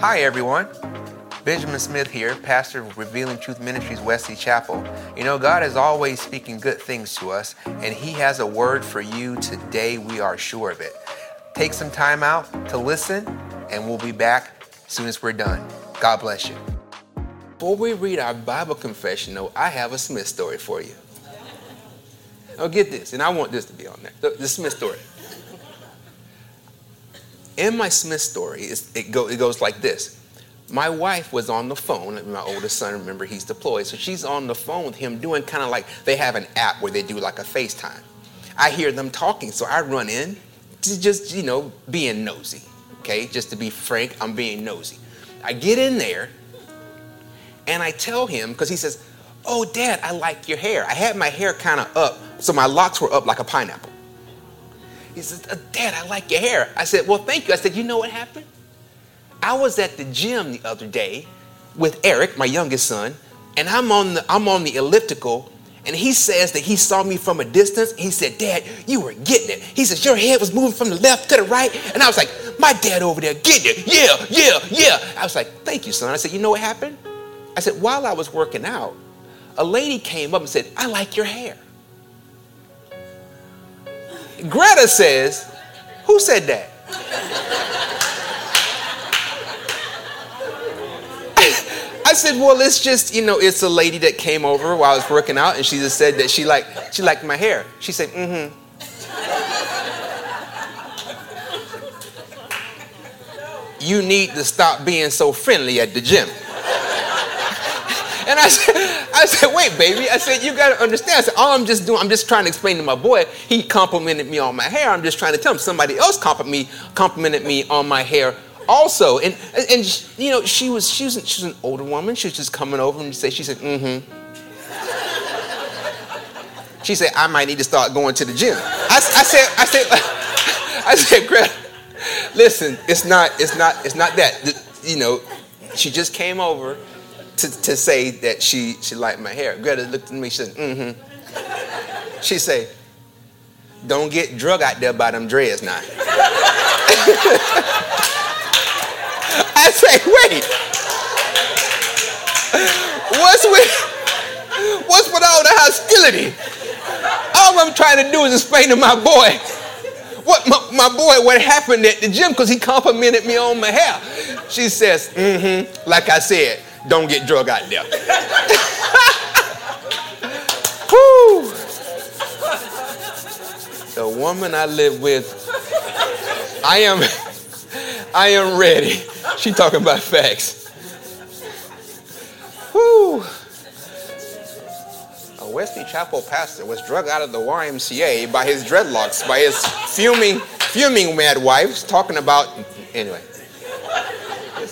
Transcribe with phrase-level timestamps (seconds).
[0.00, 0.68] Hi, everyone.
[1.46, 4.84] Benjamin Smith here, pastor of Revealing Truth Ministries, Wesley Chapel.
[5.16, 8.84] You know, God is always speaking good things to us, and He has a word
[8.84, 9.96] for you today.
[9.96, 10.92] We are sure of it.
[11.54, 13.26] Take some time out to listen,
[13.70, 15.66] and we'll be back as soon as we're done.
[15.98, 16.56] God bless you.
[17.58, 20.92] Before we read our Bible confession, though, I have a Smith story for you.
[22.58, 24.12] Oh, get this, and I want this to be on there.
[24.20, 24.98] The, the Smith story.
[27.56, 30.20] In my Smith story, it, go, it goes like this.
[30.70, 34.46] My wife was on the phone, my oldest son, remember he's deployed, so she's on
[34.46, 37.18] the phone with him doing kind of like, they have an app where they do
[37.18, 38.02] like a FaceTime.
[38.58, 40.36] I hear them talking, so I run in
[40.82, 42.62] to just, you know, being nosy,
[43.00, 43.26] okay?
[43.28, 44.98] Just to be frank, I'm being nosy.
[45.44, 46.30] I get in there
[47.68, 49.02] and I tell him, because he says,
[49.48, 50.84] Oh, Dad, I like your hair.
[50.84, 53.92] I had my hair kind of up, so my locks were up like a pineapple.
[55.16, 56.68] He says, uh, Dad, I like your hair.
[56.76, 57.54] I said, Well, thank you.
[57.54, 58.44] I said, You know what happened?
[59.42, 61.26] I was at the gym the other day
[61.74, 63.14] with Eric, my youngest son,
[63.56, 65.50] and I'm on the I'm on the elliptical,
[65.86, 67.94] and he says that he saw me from a distance.
[67.94, 69.62] He said, Dad, you were getting it.
[69.62, 71.74] He says, Your head was moving from the left to the right.
[71.94, 73.86] And I was like, My dad over there getting it.
[73.86, 74.98] Yeah, yeah, yeah.
[75.18, 76.12] I was like, Thank you, son.
[76.12, 76.98] I said, You know what happened?
[77.56, 78.94] I said, While I was working out,
[79.56, 81.56] a lady came up and said, I like your hair.
[84.48, 85.54] Greta says,
[86.04, 86.70] Who said that?
[92.06, 94.94] I said, well, it's just, you know, it's a lady that came over while I
[94.94, 97.66] was working out and she just said that she liked she liked my hair.
[97.80, 98.54] She said, mm-hmm.
[103.80, 106.28] you need to stop being so friendly at the gym.
[108.26, 108.74] And I said,
[109.14, 110.10] I said, wait, baby.
[110.10, 111.18] I said, you got to understand.
[111.18, 113.24] I said, all I'm just doing, I'm just trying to explain to my boy.
[113.48, 114.90] He complimented me on my hair.
[114.90, 118.34] I'm just trying to tell him somebody else complimented me, complimented me on my hair
[118.68, 119.18] also.
[119.18, 119.36] And
[119.70, 122.14] and you know, she was she was she was an older woman.
[122.14, 124.12] She was just coming over and say, she said, mm-hmm.
[126.86, 128.56] She said, I might need to start going to the gym.
[128.56, 129.86] I, I said, I said,
[130.86, 131.50] I said, Greta,
[132.36, 134.64] listen, it's not, it's not, it's not that.
[134.84, 135.20] You know,
[135.74, 136.76] she just came over
[137.36, 139.56] to, to say that she, she liked my hair.
[139.58, 142.22] Greta looked at me, she said, mm-hmm.
[142.22, 142.68] She said,
[143.86, 145.78] don't get drug out there by them dreads now.
[149.54, 150.44] I say, wait.
[153.20, 153.70] What's with
[154.88, 156.34] what's with all the hostility?
[157.34, 159.38] All I'm trying to do is explain to my boy
[160.24, 163.70] what my, my boy what happened at the gym because he complimented me on my
[163.70, 164.00] hair.
[164.48, 167.82] She says, mm-hmm, like I said, don't get drug out there.
[170.88, 171.52] Whew.
[173.94, 175.32] The woman I live with,
[176.64, 177.02] I am,
[178.14, 179.02] I am ready.
[179.38, 180.68] She talking about facts.
[182.72, 183.24] Whew.
[185.40, 189.64] A Wesley Chapel pastor was drug out of the YMCA by his dreadlocks, by his
[189.94, 192.48] fuming, fuming mad wives, talking about,
[192.94, 193.22] anyway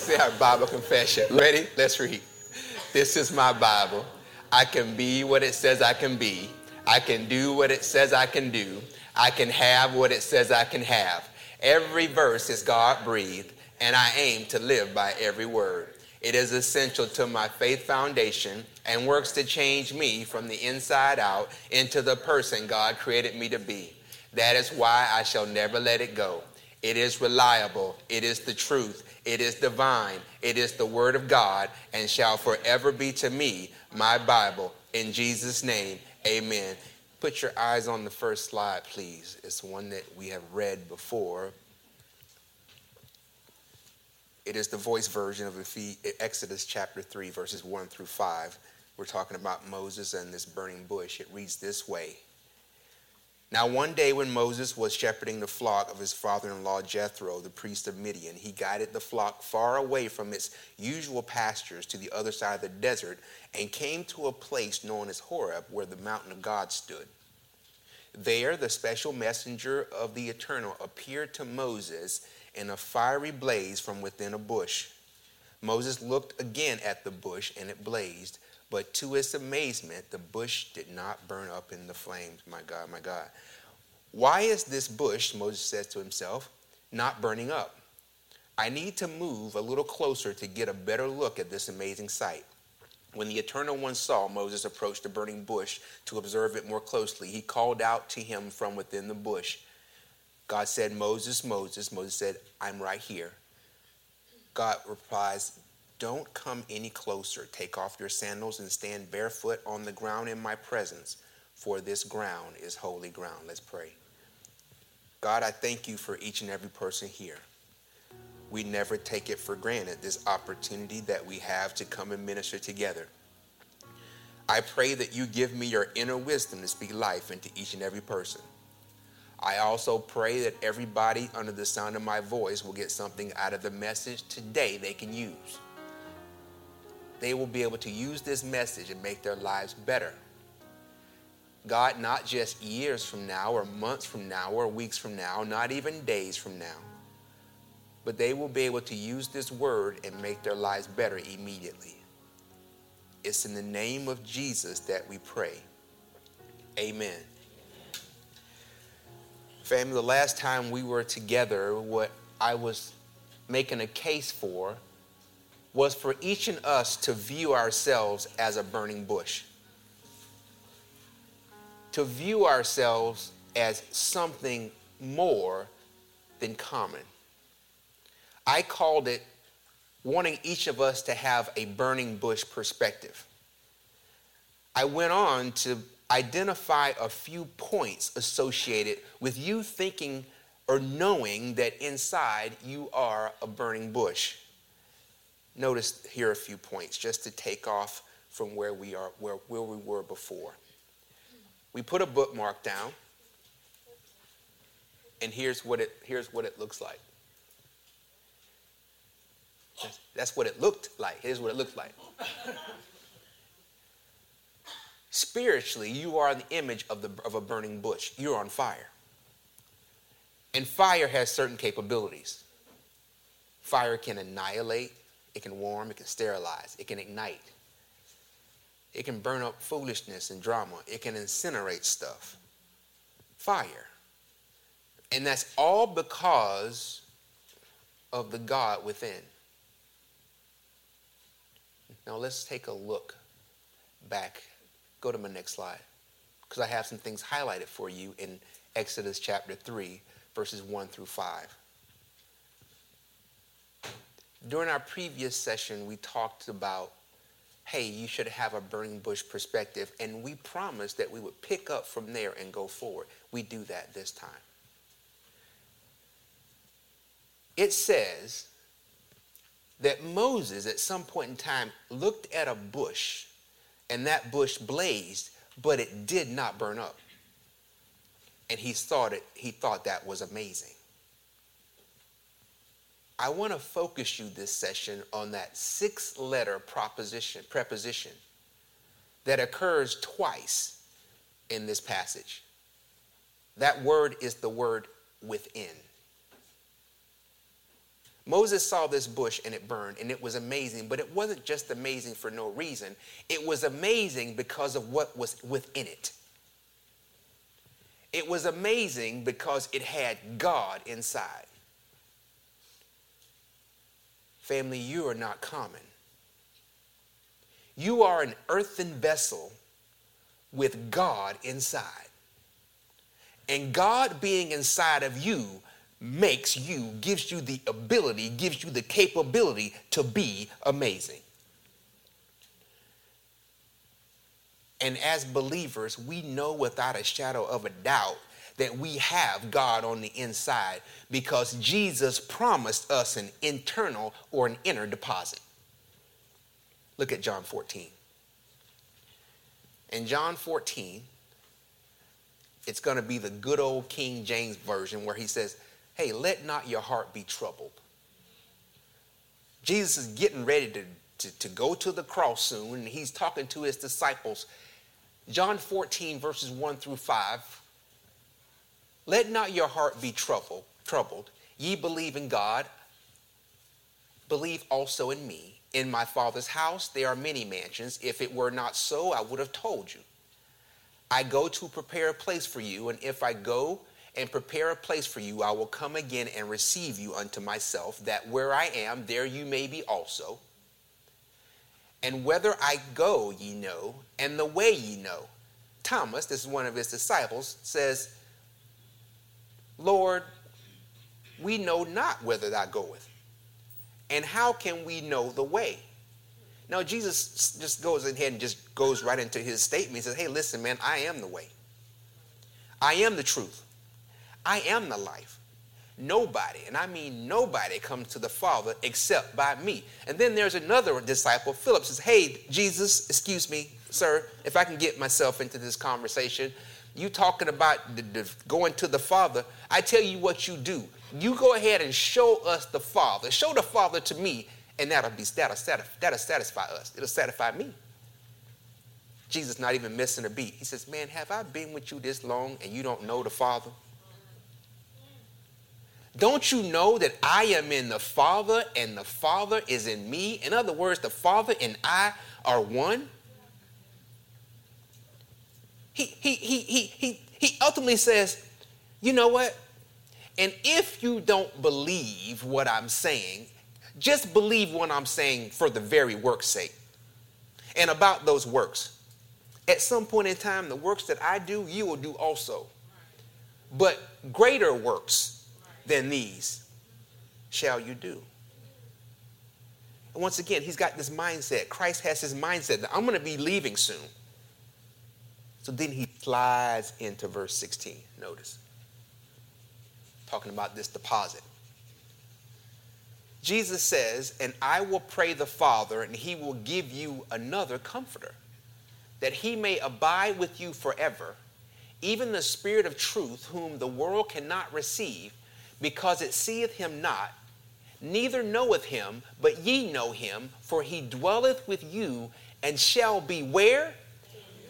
[0.04, 1.24] say our Bible confession.
[1.30, 1.66] Ready?
[1.78, 2.20] Let's read.
[2.92, 4.04] This is my Bible.
[4.52, 6.50] I can be what it says I can be.
[6.86, 8.82] I can do what it says I can do.
[9.16, 11.26] I can have what it says I can have.
[11.60, 15.94] Every verse is God breathed, and I aim to live by every word.
[16.20, 21.18] It is essential to my faith foundation and works to change me from the inside
[21.18, 23.94] out into the person God created me to be.
[24.34, 26.42] That is why I shall never let it go.
[26.84, 27.96] It is reliable.
[28.10, 29.13] It is the truth.
[29.24, 30.18] It is divine.
[30.42, 34.74] It is the word of God and shall forever be to me my Bible.
[34.92, 36.76] In Jesus' name, amen.
[37.20, 39.38] Put your eyes on the first slide, please.
[39.42, 41.50] It's one that we have read before.
[44.44, 45.56] It is the voice version of
[46.20, 48.58] Exodus chapter 3, verses 1 through 5.
[48.98, 51.18] We're talking about Moses and this burning bush.
[51.18, 52.16] It reads this way
[53.54, 57.38] now, one day when Moses was shepherding the flock of his father in law Jethro,
[57.38, 61.96] the priest of Midian, he guided the flock far away from its usual pastures to
[61.96, 63.20] the other side of the desert
[63.56, 67.06] and came to a place known as Horeb, where the mountain of God stood.
[68.12, 72.26] There, the special messenger of the Eternal appeared to Moses
[72.56, 74.88] in a fiery blaze from within a bush.
[75.62, 78.40] Moses looked again at the bush, and it blazed
[78.74, 82.40] but to his amazement, the bush did not burn up in the flames.
[82.50, 83.28] My God, my God.
[84.14, 86.48] Why is this bush, Moses says to himself,
[86.92, 87.80] not burning up?
[88.56, 92.08] I need to move a little closer to get a better look at this amazing
[92.08, 92.44] sight.
[93.14, 97.26] When the Eternal One saw Moses approach the burning bush to observe it more closely,
[97.26, 99.58] he called out to him from within the bush.
[100.46, 101.90] God said, Moses, Moses.
[101.90, 103.32] Moses said, I'm right here.
[104.54, 105.58] God replies,
[105.98, 107.48] Don't come any closer.
[107.50, 111.16] Take off your sandals and stand barefoot on the ground in my presence,
[111.56, 113.42] for this ground is holy ground.
[113.48, 113.90] Let's pray.
[115.24, 117.38] God, I thank you for each and every person here.
[118.50, 122.58] We never take it for granted, this opportunity that we have to come and minister
[122.58, 123.08] together.
[124.50, 127.82] I pray that you give me your inner wisdom to speak life into each and
[127.82, 128.42] every person.
[129.40, 133.54] I also pray that everybody under the sound of my voice will get something out
[133.54, 135.58] of the message today they can use.
[137.20, 140.12] They will be able to use this message and make their lives better.
[141.66, 145.72] God, not just years from now, or months from now, or weeks from now, not
[145.72, 146.76] even days from now,
[148.04, 151.96] but they will be able to use this word and make their lives better immediately.
[153.22, 155.54] It's in the name of Jesus that we pray.
[156.78, 157.18] Amen.
[159.62, 162.92] Family, the last time we were together, what I was
[163.48, 164.76] making a case for
[165.72, 169.44] was for each of us to view ourselves as a burning bush.
[171.94, 175.68] To view ourselves as something more
[176.40, 177.02] than common.
[178.44, 179.22] I called it
[180.02, 183.24] wanting each of us to have a burning bush perspective.
[184.74, 185.78] I went on to
[186.10, 190.26] identify a few points associated with you thinking
[190.66, 194.34] or knowing that inside you are a burning bush.
[195.54, 199.62] Notice here a few points just to take off from where we are where, where
[199.62, 200.54] we were before.
[201.74, 202.92] We put a bookmark down
[205.20, 207.00] and here's what it here's what it looks like.
[209.82, 211.20] That's, that's what it looked like.
[211.20, 211.92] Here's what it looked like.
[215.10, 218.12] Spiritually, you are the image of, the, of a burning bush.
[218.16, 218.88] You're on fire.
[220.54, 222.44] And fire has certain capabilities.
[223.62, 224.92] Fire can annihilate,
[225.34, 227.40] it can warm, it can sterilize, it can ignite.
[228.94, 232.36] It can burn up foolishness and drama, it can incinerate stuff.
[233.36, 233.86] Fire.
[235.12, 237.02] And that's all because
[238.12, 239.22] of the God within.
[242.06, 243.14] Now let's take a look
[244.08, 244.42] back
[245.04, 245.80] Go to my next slide.
[246.48, 248.40] Because I have some things highlighted for you in
[248.74, 250.00] Exodus chapter 3,
[250.34, 251.54] verses 1 through 5.
[254.48, 256.92] During our previous session, we talked about
[257.64, 261.70] hey, you should have a burning bush perspective, and we promised that we would pick
[261.70, 263.06] up from there and go forward.
[263.32, 264.30] We do that this time.
[267.56, 268.48] It says
[269.80, 273.26] that Moses, at some point in time, looked at a bush
[273.90, 275.30] and that bush blazed,
[275.60, 276.98] but it did not burn up.
[278.50, 280.74] And he thought it, he thought that was amazing.
[283.18, 288.12] I want to focus you this session on that six letter proposition, preposition
[289.24, 290.82] that occurs twice
[291.50, 292.42] in this passage.
[293.56, 294.88] That word is the word
[295.22, 295.70] within.
[298.26, 301.70] Moses saw this bush and it burned and it was amazing, but it wasn't just
[301.70, 302.96] amazing for no reason.
[303.28, 306.12] It was amazing because of what was within it.
[308.12, 311.46] It was amazing because it had God inside.
[314.44, 315.80] Family, you are not common.
[317.78, 319.50] You are an earthen vessel
[320.52, 322.10] with God inside.
[323.48, 325.46] And God being inside of you
[325.98, 331.20] makes you, gives you the ability, gives you the capability to be amazing.
[334.78, 338.18] And as believers, we know without a shadow of a doubt
[338.56, 340.80] that we have God on the inside
[341.10, 345.40] because Jesus promised us an internal or an inner deposit.
[346.98, 347.88] Look at John 14.
[349.90, 351.02] In John 14,
[352.66, 355.56] it's going to be the good old King James Version where he says,
[355.94, 357.72] hey, let not your heart be troubled.
[359.62, 360.84] Jesus is getting ready to,
[361.18, 364.46] to, to go to the cross soon, and he's talking to his disciples.
[365.30, 367.60] John 14, verses 1 through 5.
[369.06, 371.30] Let not your heart be troubled, troubled.
[371.58, 372.66] Ye believe in God,
[374.28, 375.60] believe also in me.
[375.72, 377.98] In my Father's house there are many mansions.
[378.02, 380.00] If it were not so, I would have told you.
[381.10, 383.80] I go to prepare a place for you, and if I go
[384.16, 385.42] and prepare a place for you.
[385.42, 389.44] I will come again and receive you unto myself, that where I am, there you
[389.44, 390.38] may be also.
[392.02, 395.24] And whether I go, ye know, and the way ye know.
[395.82, 398.14] Thomas, this is one of his disciples, says,
[399.78, 400.22] Lord,
[401.42, 403.08] we know not whither thou goest,
[404.10, 405.78] And how can we know the way?
[406.68, 409.96] Now, Jesus just goes ahead and just goes right into his statement.
[409.96, 411.48] He says, Hey, listen, man, I am the way.
[412.80, 413.62] I am the truth.
[414.46, 415.38] I am the life.
[415.96, 419.84] Nobody, and I mean nobody, comes to the Father except by me.
[420.08, 424.76] And then there's another disciple, Philip, says, Hey, Jesus, excuse me, sir, if I can
[424.76, 426.52] get myself into this conversation,
[426.94, 429.44] you talking about the, the, going to the Father.
[429.70, 430.84] I tell you what you do.
[431.18, 433.30] You go ahead and show us the Father.
[433.30, 434.48] Show the Father to me,
[434.78, 435.56] and that'll be that'll,
[436.00, 436.92] that'll satisfy us.
[436.96, 437.72] It'll satisfy me.
[439.28, 440.54] Jesus not even missing a beat.
[440.54, 443.30] He says, Man, have I been with you this long and you don't know the
[443.30, 443.70] Father?
[446.16, 450.34] Don't you know that I am in the Father and the Father is in me?
[450.44, 452.12] In other words, the Father and I
[452.44, 453.08] are one.
[455.94, 458.44] He, he, he, he, he, ultimately says,
[459.00, 459.56] you know what?
[460.36, 463.46] And if you don't believe what I'm saying,
[463.98, 466.74] just believe what I'm saying for the very work's sake.
[467.76, 468.98] And about those works.
[469.68, 472.66] At some point in time, the works that I do, you will do also.
[473.78, 474.00] But
[474.32, 475.46] greater works
[475.86, 476.64] than these
[477.50, 478.20] shall you do.
[480.12, 481.68] And once again, he's got this mindset.
[481.68, 483.96] Christ has his mindset that I'm going to be leaving soon.
[485.64, 487.96] So then he slides into verse 16.
[488.20, 488.58] Notice.
[490.26, 491.40] Talking about this deposit.
[493.40, 498.34] Jesus says, And I will pray the Father, and he will give you another comforter,
[499.20, 501.34] that he may abide with you forever,
[502.02, 505.32] even the Spirit of truth, whom the world cannot receive
[505.80, 507.32] because it seeth him not,
[508.02, 512.30] neither knoweth him, but ye know him, for he dwelleth with you
[512.62, 513.94] and shall be where?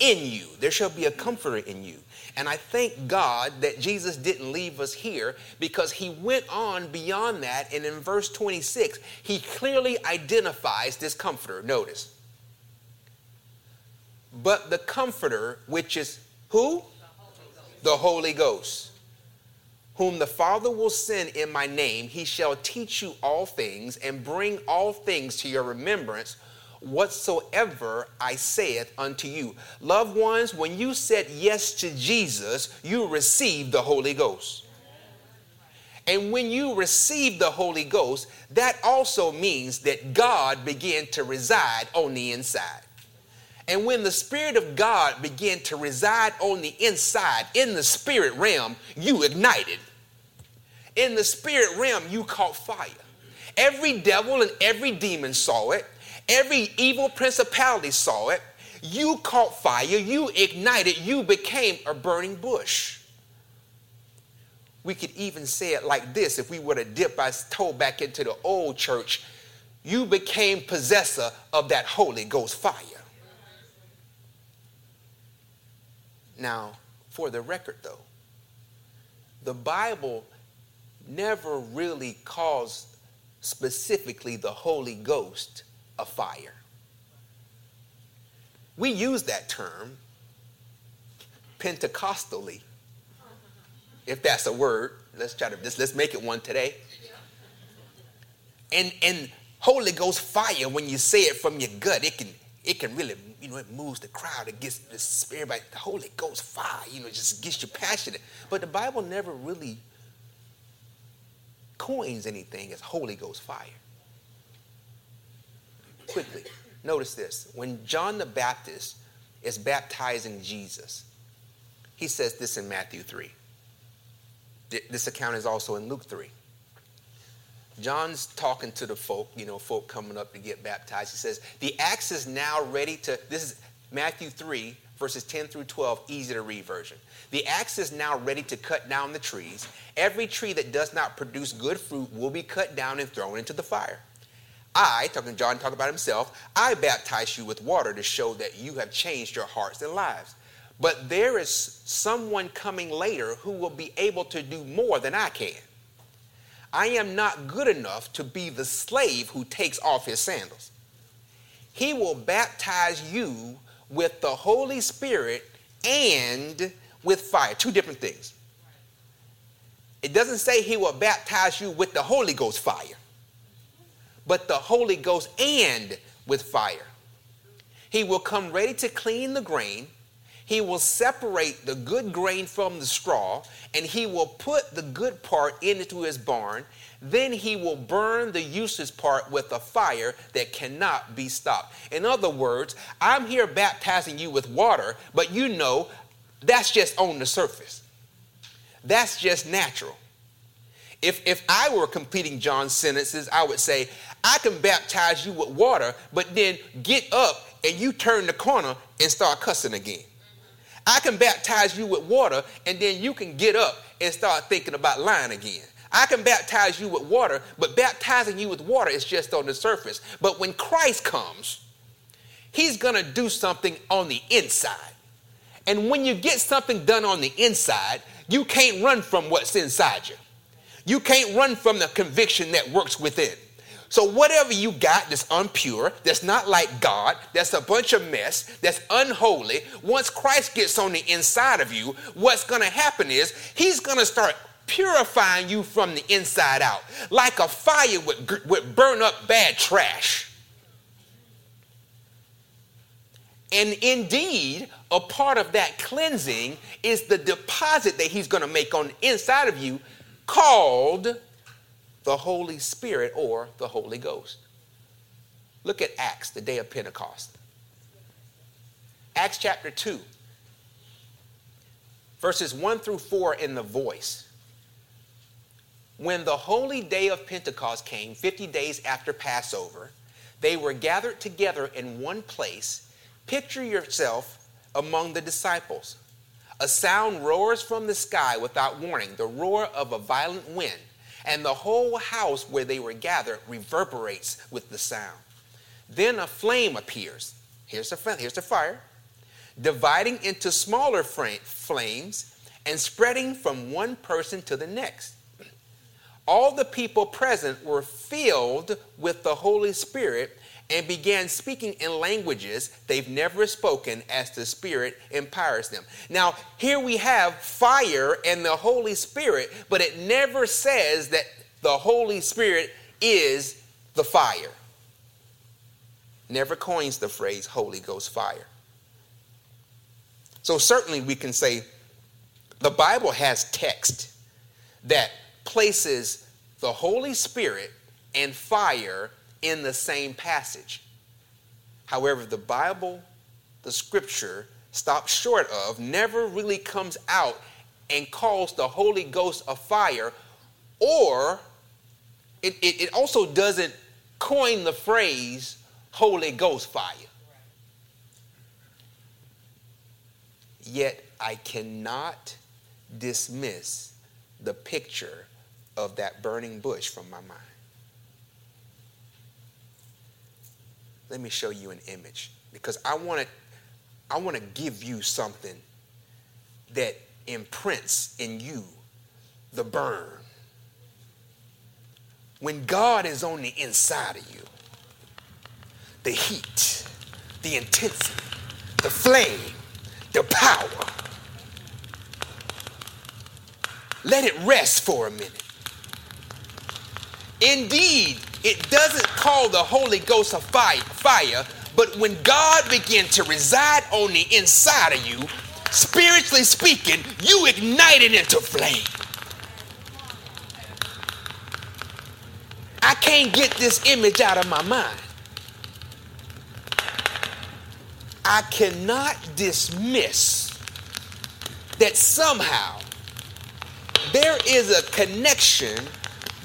[0.00, 0.46] In you.
[0.60, 1.96] There shall be a comforter in you.
[2.36, 7.42] And I thank God that Jesus didn't leave us here because he went on beyond
[7.42, 7.72] that.
[7.72, 11.62] And in verse 26, he clearly identifies this comforter.
[11.62, 12.12] Notice.
[14.42, 16.82] But the comforter, which is who?
[17.82, 18.90] The Holy Ghost
[19.96, 24.24] whom the Father will send in my name, he shall teach you all things and
[24.24, 26.36] bring all things to your remembrance
[26.84, 29.54] whatsoever I saith unto you.
[29.80, 34.66] Loved ones, when you said yes to Jesus, you received the Holy Ghost.
[36.06, 41.88] And when you receive the Holy Ghost, that also means that God began to reside
[41.94, 42.82] on the inside.
[43.66, 48.34] And when the Spirit of God began to reside on the inside, in the spirit
[48.34, 49.78] realm, you ignited.
[50.96, 52.86] In the spirit realm, you caught fire.
[53.56, 55.86] Every devil and every demon saw it,
[56.28, 58.42] every evil principality saw it.
[58.82, 63.00] You caught fire, you ignited, you became a burning bush.
[64.82, 68.02] We could even say it like this if we were to dip our toe back
[68.02, 69.22] into the old church
[69.84, 72.72] you became possessor of that Holy Ghost fire.
[76.38, 76.72] Now,
[77.10, 77.98] for the record though,
[79.44, 80.24] the Bible
[81.06, 82.96] never really calls
[83.42, 85.64] specifically the Holy Ghost
[85.98, 86.54] a fire.
[88.76, 89.96] We use that term
[91.58, 92.60] Pentecostally,
[94.06, 94.92] if that's a word.
[95.16, 96.74] Let's try to let's, let's make it one today.
[98.72, 102.28] And and Holy Ghost fire, when you say it from your gut, it can
[102.64, 104.48] it can really you know, it moves the crowd.
[104.48, 107.68] It gets the spirit, by the Holy Ghost fire, you know, it just gets you
[107.68, 108.22] passionate.
[108.48, 109.76] But the Bible never really
[111.76, 113.66] coins anything as Holy Ghost fire.
[116.08, 116.42] Quickly,
[116.82, 117.50] notice this.
[117.54, 118.96] When John the Baptist
[119.42, 121.04] is baptizing Jesus,
[121.96, 123.30] he says this in Matthew 3.
[124.90, 126.26] This account is also in Luke 3.
[127.80, 131.10] John's talking to the folk, you know, folk coming up to get baptized.
[131.10, 135.64] He says, The axe is now ready to, this is Matthew 3, verses 10 through
[135.64, 136.96] 12, easy to read version.
[137.30, 139.66] The axe is now ready to cut down the trees.
[139.96, 143.52] Every tree that does not produce good fruit will be cut down and thrown into
[143.52, 144.00] the fire.
[144.74, 148.74] I, talking John, talking about himself, I baptize you with water to show that you
[148.74, 150.34] have changed your hearts and lives.
[150.80, 151.48] But there is
[151.84, 155.54] someone coming later who will be able to do more than I can.
[156.72, 160.72] I am not good enough to be the slave who takes off his sandals.
[161.72, 165.48] He will baptize you with the Holy Spirit
[165.86, 166.72] and
[167.04, 167.54] with fire.
[167.54, 168.34] Two different things.
[170.02, 172.96] It doesn't say he will baptize you with the Holy Ghost fire,
[174.26, 176.86] but the Holy Ghost and with fire.
[177.90, 179.86] He will come ready to clean the grain.
[180.46, 185.22] He will separate the good grain from the straw, and he will put the good
[185.22, 186.64] part into his barn.
[187.00, 191.74] Then he will burn the useless part with a fire that cannot be stopped.
[191.92, 195.88] In other words, I'm here baptizing you with water, but you know
[196.40, 197.82] that's just on the surface.
[198.82, 199.96] That's just natural.
[201.04, 203.90] If, if I were completing John's sentences, I would say,
[204.24, 208.74] I can baptize you with water, but then get up and you turn the corner
[208.98, 210.04] and start cussing again.
[210.86, 214.72] I can baptize you with water, and then you can get up and start thinking
[214.72, 215.62] about lying again.
[215.92, 219.54] I can baptize you with water, but baptizing you with water is just on the
[219.54, 220.00] surface.
[220.22, 221.66] But when Christ comes,
[222.50, 224.94] he's going to do something on the inside.
[225.66, 230.08] And when you get something done on the inside, you can't run from what's inside
[230.08, 230.16] you.
[230.84, 233.32] You can't run from the conviction that works within.
[233.88, 238.42] So, whatever you got that's unpure, that's not like God, that's a bunch of mess,
[238.60, 243.32] that's unholy, once Christ gets on the inside of you, what's going to happen is
[243.54, 244.34] He's going to start
[244.66, 250.30] purifying you from the inside out, like a fire would, would burn up bad trash.
[253.52, 258.74] And indeed, a part of that cleansing is the deposit that He's going to make
[258.74, 259.78] on the inside of you
[260.26, 261.16] called
[262.04, 264.38] the Holy Spirit or the Holy Ghost.
[265.64, 267.36] Look at Acts, the day of Pentecost.
[269.16, 270.00] Acts chapter 2,
[272.20, 274.28] verses 1 through 4 in the voice.
[275.96, 279.92] When the holy day of Pentecost came, 50 days after Passover,
[280.40, 282.92] they were gathered together in one place.
[283.26, 285.96] Picture yourself among the disciples.
[286.60, 290.80] A sound roars from the sky without warning, the roar of a violent wind
[291.24, 295.18] and the whole house where they were gathered reverberates with the sound.
[295.88, 297.34] Then a flame appears.
[297.66, 298.80] Here's the, here's the fire,
[299.60, 305.14] dividing into smaller flames and spreading from one person to the next.
[306.26, 310.38] All the people present were filled with the Holy Spirit
[310.70, 315.84] and began speaking in languages they've never spoken as the Spirit empowers them.
[316.08, 321.24] Now, here we have fire and the Holy Spirit, but it never says that
[321.60, 323.62] the Holy Spirit is
[323.94, 324.50] the fire.
[326.28, 328.46] Never coins the phrase Holy Ghost fire.
[330.42, 331.64] So, certainly, we can say
[332.58, 334.12] the Bible has text
[334.84, 335.10] that
[335.44, 336.26] places
[336.60, 337.72] the Holy Spirit
[338.14, 339.10] and fire
[339.44, 340.82] in the same passage.
[341.86, 343.00] However, the Bible,
[343.62, 347.40] the scripture, stops short of, never really comes out
[347.90, 350.12] and calls the Holy Ghost a fire,
[350.80, 351.38] or
[352.42, 353.72] it, it, it also doesn't
[354.18, 355.58] coin the phrase
[355.92, 356.94] Holy Ghost fire.
[360.62, 362.34] Yet I cannot
[362.98, 363.92] dismiss
[364.42, 365.26] the picture
[365.76, 367.53] of that burning bush from my mind.
[371.10, 373.26] Let me show you an image because I want to
[374.10, 375.56] I want to give you something
[376.74, 378.64] that imprints in you
[379.52, 380.18] the burn.
[382.40, 384.42] When God is on the inside of you,
[386.02, 386.86] the heat,
[387.42, 388.22] the intensity,
[388.82, 389.54] the flame,
[390.12, 390.68] the power.
[394.04, 395.42] Let it rest for a minute.
[397.40, 403.82] Indeed, it doesn't call the Holy Ghost a fire, but when God begins to reside
[403.90, 405.18] on the inside of you,
[405.70, 408.84] spiritually speaking, you ignite it into flame.
[412.82, 415.00] I can't get this image out of my mind.
[418.26, 420.50] I cannot dismiss
[421.78, 422.78] that somehow
[424.12, 425.78] there is a connection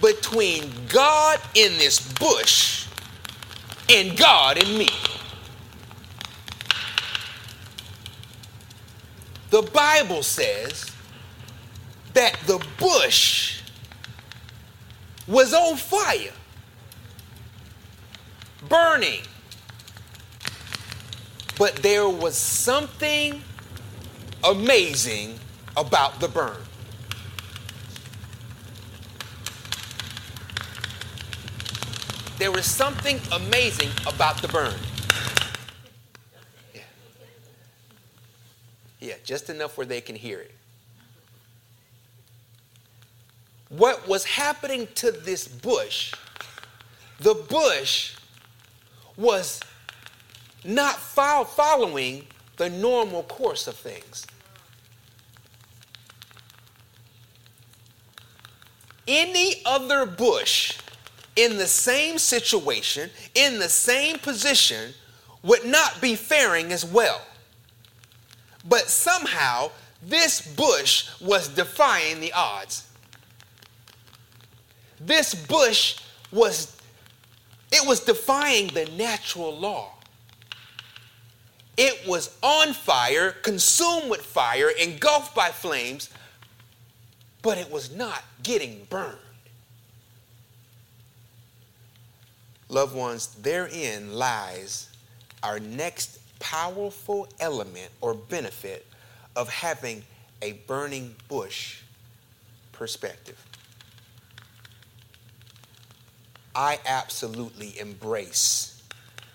[0.02, 2.88] between God in this bush
[3.90, 4.90] and God in me.
[9.50, 10.92] The Bible says
[12.14, 13.62] that the bush
[15.28, 16.34] was on fire,
[18.68, 19.22] burning.
[21.58, 23.42] But there was something
[24.44, 25.40] amazing
[25.76, 26.58] about the burn.
[32.40, 34.74] There was something amazing about the burn.
[36.74, 36.82] Yeah.
[39.02, 40.56] Yeah, just enough where they can hear it.
[43.68, 46.14] What was happening to this bush,
[47.20, 48.16] the bush
[49.18, 49.60] was
[50.64, 52.26] not following
[52.56, 54.26] the normal course of things.
[59.08, 60.78] Any other bush
[61.36, 64.94] in the same situation, in the same position,
[65.44, 67.22] would not be faring as well.
[68.68, 72.88] But somehow, this bush was defying the odds.
[75.00, 76.00] This bush
[76.32, 76.76] was
[77.72, 79.94] it was defying the natural law.
[81.78, 86.10] It was on fire, consumed with fire, engulfed by flames,
[87.42, 89.18] but it was not getting burned.
[92.70, 94.90] Loved ones, therein lies
[95.42, 98.86] our next powerful element or benefit
[99.36, 100.04] of having
[100.42, 101.82] a burning bush
[102.72, 103.44] perspective.
[106.56, 108.82] I absolutely embrace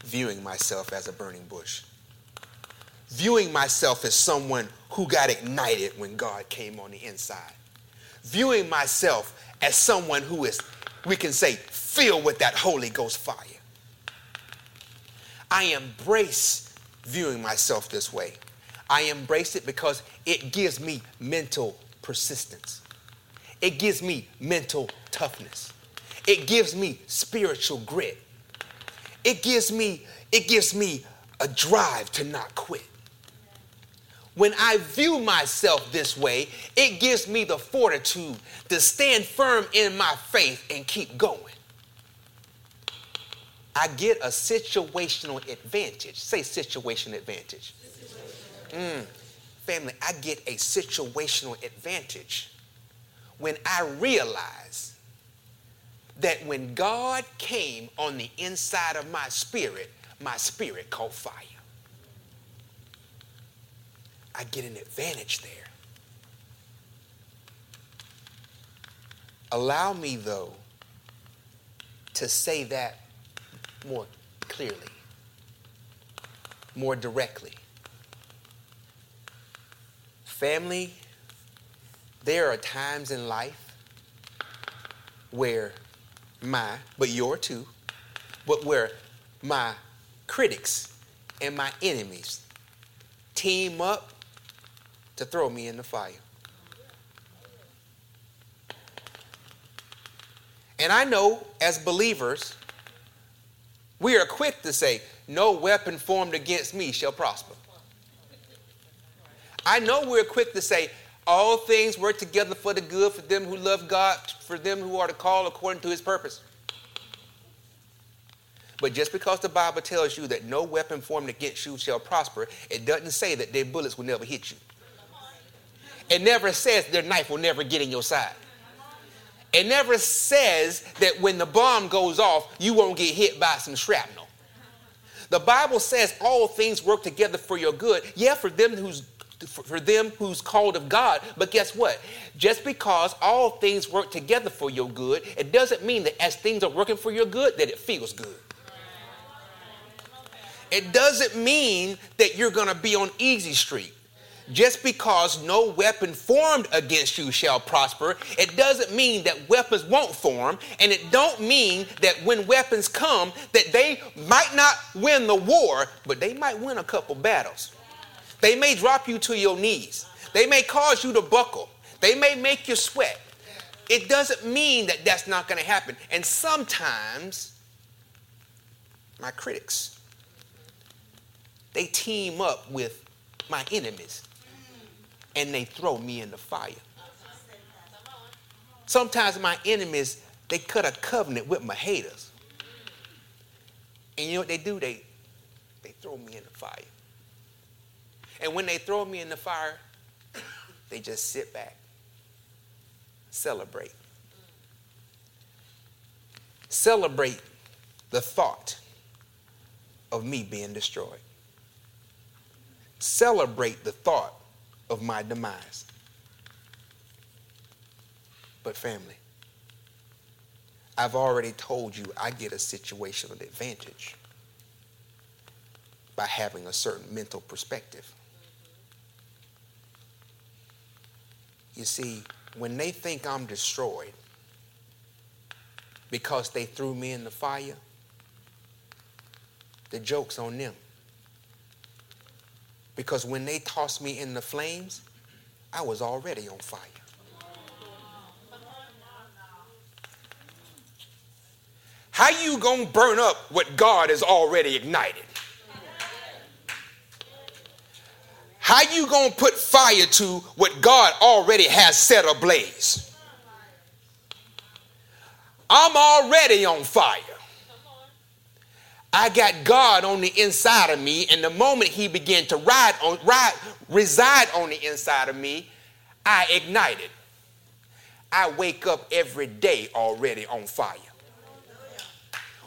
[0.05, 1.83] viewing myself as a burning bush.
[3.09, 7.53] Viewing myself as someone who got ignited when God came on the inside.
[8.23, 10.61] Viewing myself as someone who is,
[11.07, 13.37] we can say, filled with that Holy Ghost fire.
[15.51, 18.35] I embrace viewing myself this way.
[18.89, 22.83] I embrace it because it gives me mental persistence.
[23.61, 25.73] It gives me mental toughness.
[26.27, 28.19] It gives me spiritual grit.
[29.25, 31.05] It gives me, it gives me
[31.41, 32.85] a drive to not quit.
[34.35, 38.37] When I view myself this way, it gives me the fortitude
[38.69, 41.41] to stand firm in my faith and keep going.
[43.77, 46.19] I get a situational advantage.
[46.19, 47.75] Say situation advantage.
[48.71, 49.05] Mm.
[49.67, 52.51] Family, I get a situational advantage
[53.39, 54.95] when I realize
[56.21, 61.54] that when God came on the inside of my spirit, my spirit caught fire.
[64.35, 65.51] I get an advantage there.
[69.53, 70.53] Allow me, though,
[72.15, 72.97] to say that
[73.87, 74.07] more
[74.41, 74.89] clearly,
[76.75, 77.53] more directly.
[80.25, 80.95] Family,
[82.25, 83.77] there are times in life
[85.31, 85.73] where
[86.43, 87.67] my, but your too,
[88.47, 88.91] but where
[89.43, 89.73] my
[90.27, 90.97] critics
[91.41, 92.41] and my enemies
[93.35, 94.14] team up
[95.17, 96.13] to throw me in the fire.
[100.79, 102.55] And I know as believers,
[104.01, 107.55] we are quick to say, No weapon formed against me shall prosper.
[109.65, 110.91] I know we're quick to say,
[111.27, 114.99] all things work together for the good for them who love God, for them who
[114.99, 116.43] are to call according to his purpose.
[118.81, 122.49] But just because the Bible tells you that no weapon formed against you shall prosper,
[122.69, 124.57] it doesn't say that their bullets will never hit you.
[126.11, 128.33] It never says their knife will never get in your side.
[129.53, 133.77] It never says that when the bomb goes off, you won't get hit by some
[133.77, 134.27] shrapnel.
[135.31, 138.03] The Bible says all things work together for your good.
[138.17, 139.03] Yeah, for them who's
[139.47, 141.21] for them who's called of God.
[141.37, 142.01] But guess what?
[142.37, 146.63] Just because all things work together for your good, it doesn't mean that as things
[146.63, 148.37] are working for your good, that it feels good.
[150.71, 153.93] It doesn't mean that you're going to be on easy street.
[154.53, 160.15] Just because no weapon formed against you shall prosper, it doesn't mean that weapons won't
[160.15, 165.35] form, and it don't mean that when weapons come that they might not win the
[165.35, 167.73] war, but they might win a couple battles.
[168.41, 170.07] They may drop you to your knees.
[170.35, 171.71] They may cause you to buckle.
[172.01, 173.19] They may make you sweat.
[173.89, 175.97] It doesn't mean that that's not going to happen.
[176.11, 177.53] And sometimes
[179.21, 179.99] my critics
[181.73, 183.05] they team up with
[183.51, 184.23] my enemies
[185.37, 186.71] and they throw me in the fire.
[188.87, 192.31] Sometimes my enemies they cut a covenant with my haters.
[194.17, 194.79] And you know what they do?
[194.79, 195.03] They
[195.83, 196.71] they throw me in the fire.
[198.41, 199.79] And when they throw me in the fire,
[200.91, 201.77] they just sit back,
[203.31, 203.93] celebrate.
[206.69, 207.41] Celebrate
[208.11, 208.79] the thought
[210.11, 211.21] of me being destroyed.
[212.99, 214.35] Celebrate the thought
[214.95, 215.85] of my demise.
[218.63, 219.17] But, family,
[220.97, 224.15] I've already told you I get a situational advantage
[226.17, 228.11] by having a certain mental perspective.
[231.75, 232.23] You see,
[232.57, 234.13] when they think I'm destroyed
[236.11, 237.75] because they threw me in the fire,
[239.91, 240.75] the joke's on them.
[242.97, 245.03] Because when they tossed me in the flames,
[245.73, 246.81] I was already on fire.
[252.13, 255.25] How you going to burn up what God has already ignited?
[258.61, 263.15] How you going to put fire to what God already has set ablaze?
[265.69, 267.19] I'm already on fire.
[269.15, 272.95] I got God on the inside of me, and the moment He began to ride
[273.01, 273.53] on, ride,
[273.89, 275.69] reside on the inside of me,
[276.27, 277.11] I ignited.
[278.33, 280.97] I wake up every day already on fire.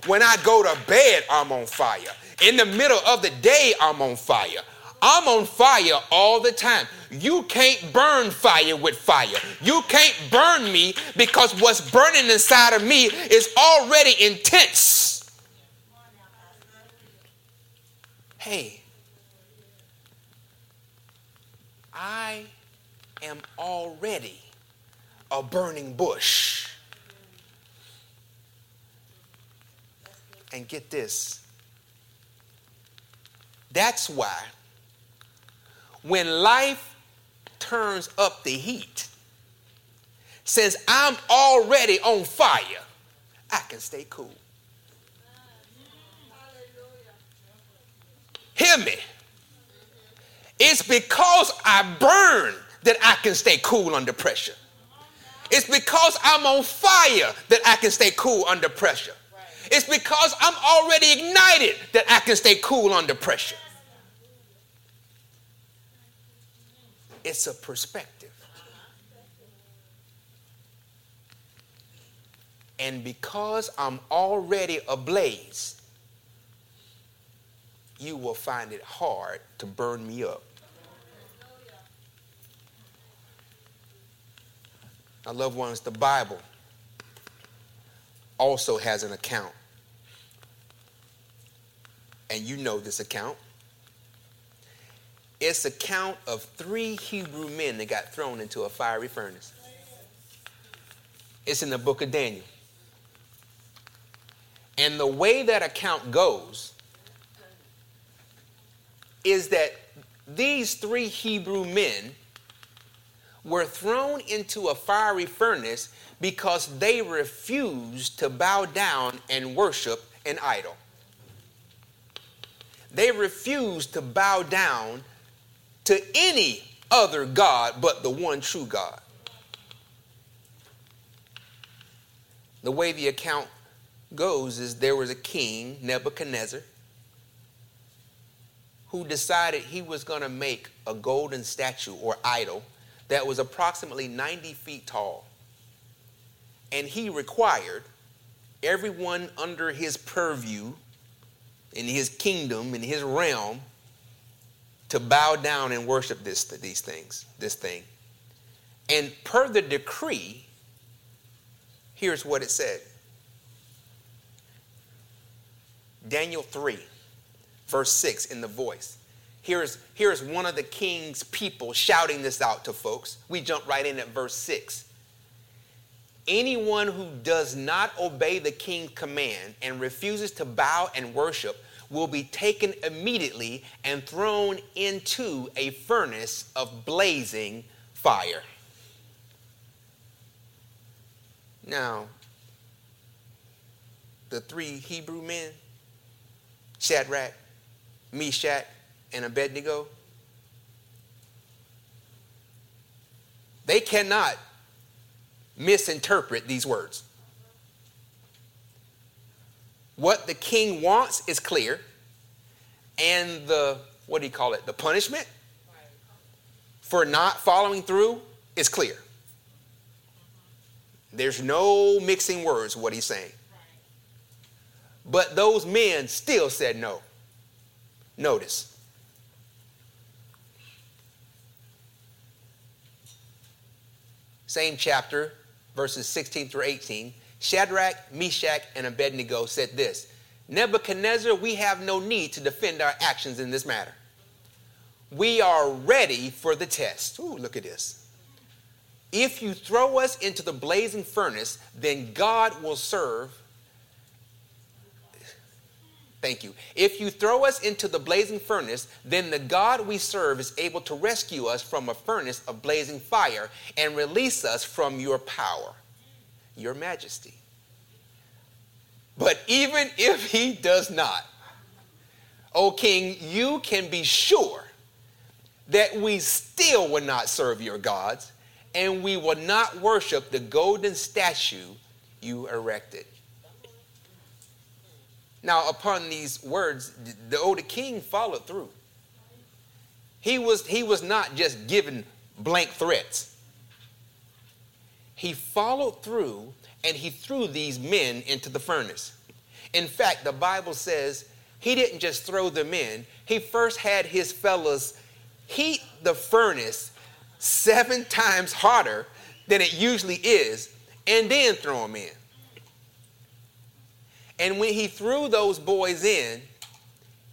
[0.06, 2.00] When I go to bed, I'm on fire.
[2.42, 4.62] In the middle of the day, I'm on fire.
[5.02, 6.88] I'm on fire all the time.
[7.12, 9.28] You can't burn fire with fire.
[9.62, 15.17] You can't burn me because what's burning inside of me is already intense.
[18.48, 18.80] Hey,
[21.94, 22.46] I
[23.22, 24.40] am already
[25.30, 26.70] a burning bush.
[30.54, 31.46] And get this.
[33.74, 34.42] That's why
[36.04, 36.96] when life
[37.60, 39.10] turns up the heat,
[40.46, 42.86] since I'm already on fire,
[43.52, 44.37] I can stay cool.
[48.58, 48.96] Hear me.
[50.60, 54.56] It's because I burn that I can stay cool under pressure.
[55.52, 59.14] It's because I'm on fire that I can stay cool under pressure.
[59.72, 63.58] It's because I'm already ignited that I can stay cool under pressure.
[67.24, 68.32] It's a perspective.
[72.80, 75.77] And because I'm already ablaze,
[78.00, 80.44] you will find it hard to burn me up.
[85.26, 86.40] Now, loved ones, the Bible
[88.38, 89.52] also has an account.
[92.30, 93.38] And you know this account.
[95.40, 99.54] It's account of three Hebrew men that got thrown into a fiery furnace.
[101.46, 102.44] It's in the book of Daniel.
[104.78, 106.74] And the way that account goes
[109.24, 109.74] is that
[110.28, 112.12] these three Hebrew men
[113.44, 120.38] were thrown into a fiery furnace because they refused to bow down and worship an
[120.44, 120.76] idol.
[122.94, 125.04] They refused to bow down
[125.86, 129.00] to any other God but the one true God.
[132.64, 133.48] The way the account
[134.16, 136.62] goes is there was a king, Nebuchadnezzar,
[138.90, 142.64] who decided he was going to make a golden statue or idol
[143.10, 145.26] that was approximately 90 feet tall.
[146.72, 147.84] And he required
[148.64, 150.74] everyone under his purview,
[151.74, 153.62] in his kingdom, in his realm,
[154.90, 157.84] to bow down and worship this, these things, this thing.
[158.90, 160.46] And per the decree,
[161.94, 162.80] here's what it said
[166.08, 166.80] Daniel 3,
[167.68, 168.98] verse 6 in the voice.
[169.42, 173.18] Here's, here's one of the king's people shouting this out to folks.
[173.30, 174.86] We jump right in at verse 6.
[176.28, 182.08] Anyone who does not obey the king's command and refuses to bow and worship will
[182.08, 188.44] be taken immediately and thrown into a furnace of blazing fire.
[191.66, 192.08] Now,
[194.30, 195.52] the three Hebrew men,
[196.80, 197.34] Shadrach,
[198.12, 198.66] Meshach,
[199.14, 199.88] and Abednego,
[203.66, 204.38] they cannot
[205.58, 207.04] misinterpret these words.
[209.96, 211.80] What the king wants is clear,
[213.00, 215.28] and the, what do you call it, the punishment
[216.82, 218.22] for not following through
[218.56, 218.96] is clear.
[221.12, 223.32] There's no mixing words, what he's saying.
[225.10, 227.02] But those men still said no.
[228.18, 228.78] Notice.
[234.48, 235.34] Same chapter,
[235.76, 237.14] verses 16 through 18.
[237.40, 240.12] Shadrach, Meshach, and Abednego said this
[240.48, 243.94] Nebuchadnezzar, we have no need to defend our actions in this matter.
[245.12, 247.20] We are ready for the test.
[247.20, 248.06] Ooh, look at this.
[249.12, 253.32] If you throw us into the blazing furnace, then God will serve.
[256.28, 256.54] Thank you.
[256.76, 260.82] If you throw us into the blazing furnace, then the God we serve is able
[260.82, 265.74] to rescue us from a furnace of blazing fire and release us from your power,
[266.58, 267.34] your majesty.
[269.18, 271.24] But even if he does not,
[272.54, 274.66] O king, you can be sure
[275.70, 278.34] that we still will not serve your gods
[278.76, 281.70] and we will not worship the golden statue
[282.22, 283.06] you erected.
[285.44, 286.94] Now, upon these words,
[287.30, 288.70] the oh, older king followed through.
[290.20, 292.04] He was, he was not just given
[292.40, 293.36] blank threats.
[295.16, 299.14] He followed through and he threw these men into the furnace.
[299.74, 304.32] In fact, the Bible says he didn't just throw them in, he first had his
[304.32, 305.00] fellows
[305.48, 306.92] heat the furnace
[307.40, 309.08] seven times harder
[309.48, 310.74] than it usually is
[311.08, 312.10] and then throw them in.
[314.40, 316.42] And when he threw those boys in,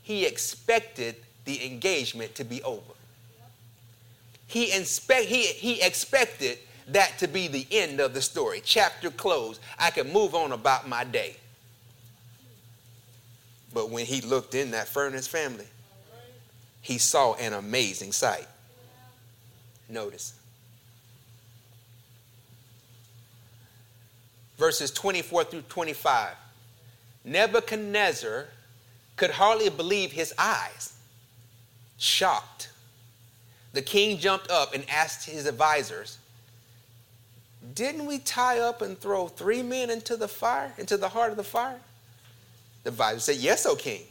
[0.03, 2.81] he expected the engagement to be over.
[4.47, 8.61] He, inspect, he, he expected that to be the end of the story.
[8.65, 9.61] Chapter closed.
[9.79, 11.37] I can move on about my day.
[13.73, 15.67] But when he looked in that furnace family,
[16.81, 18.47] he saw an amazing sight.
[19.89, 20.35] Notice.
[24.57, 26.37] Verses 24 through 25.
[27.25, 28.47] Nebuchadnezzar
[29.17, 30.93] could hardly believe his eyes.
[31.97, 32.71] Shocked,
[33.73, 36.19] the king jumped up and asked his advisors,
[37.75, 41.37] Didn't we tie up and throw three men into the fire, into the heart of
[41.37, 41.81] the fire?
[42.83, 44.03] The advisor said, Yes, O king.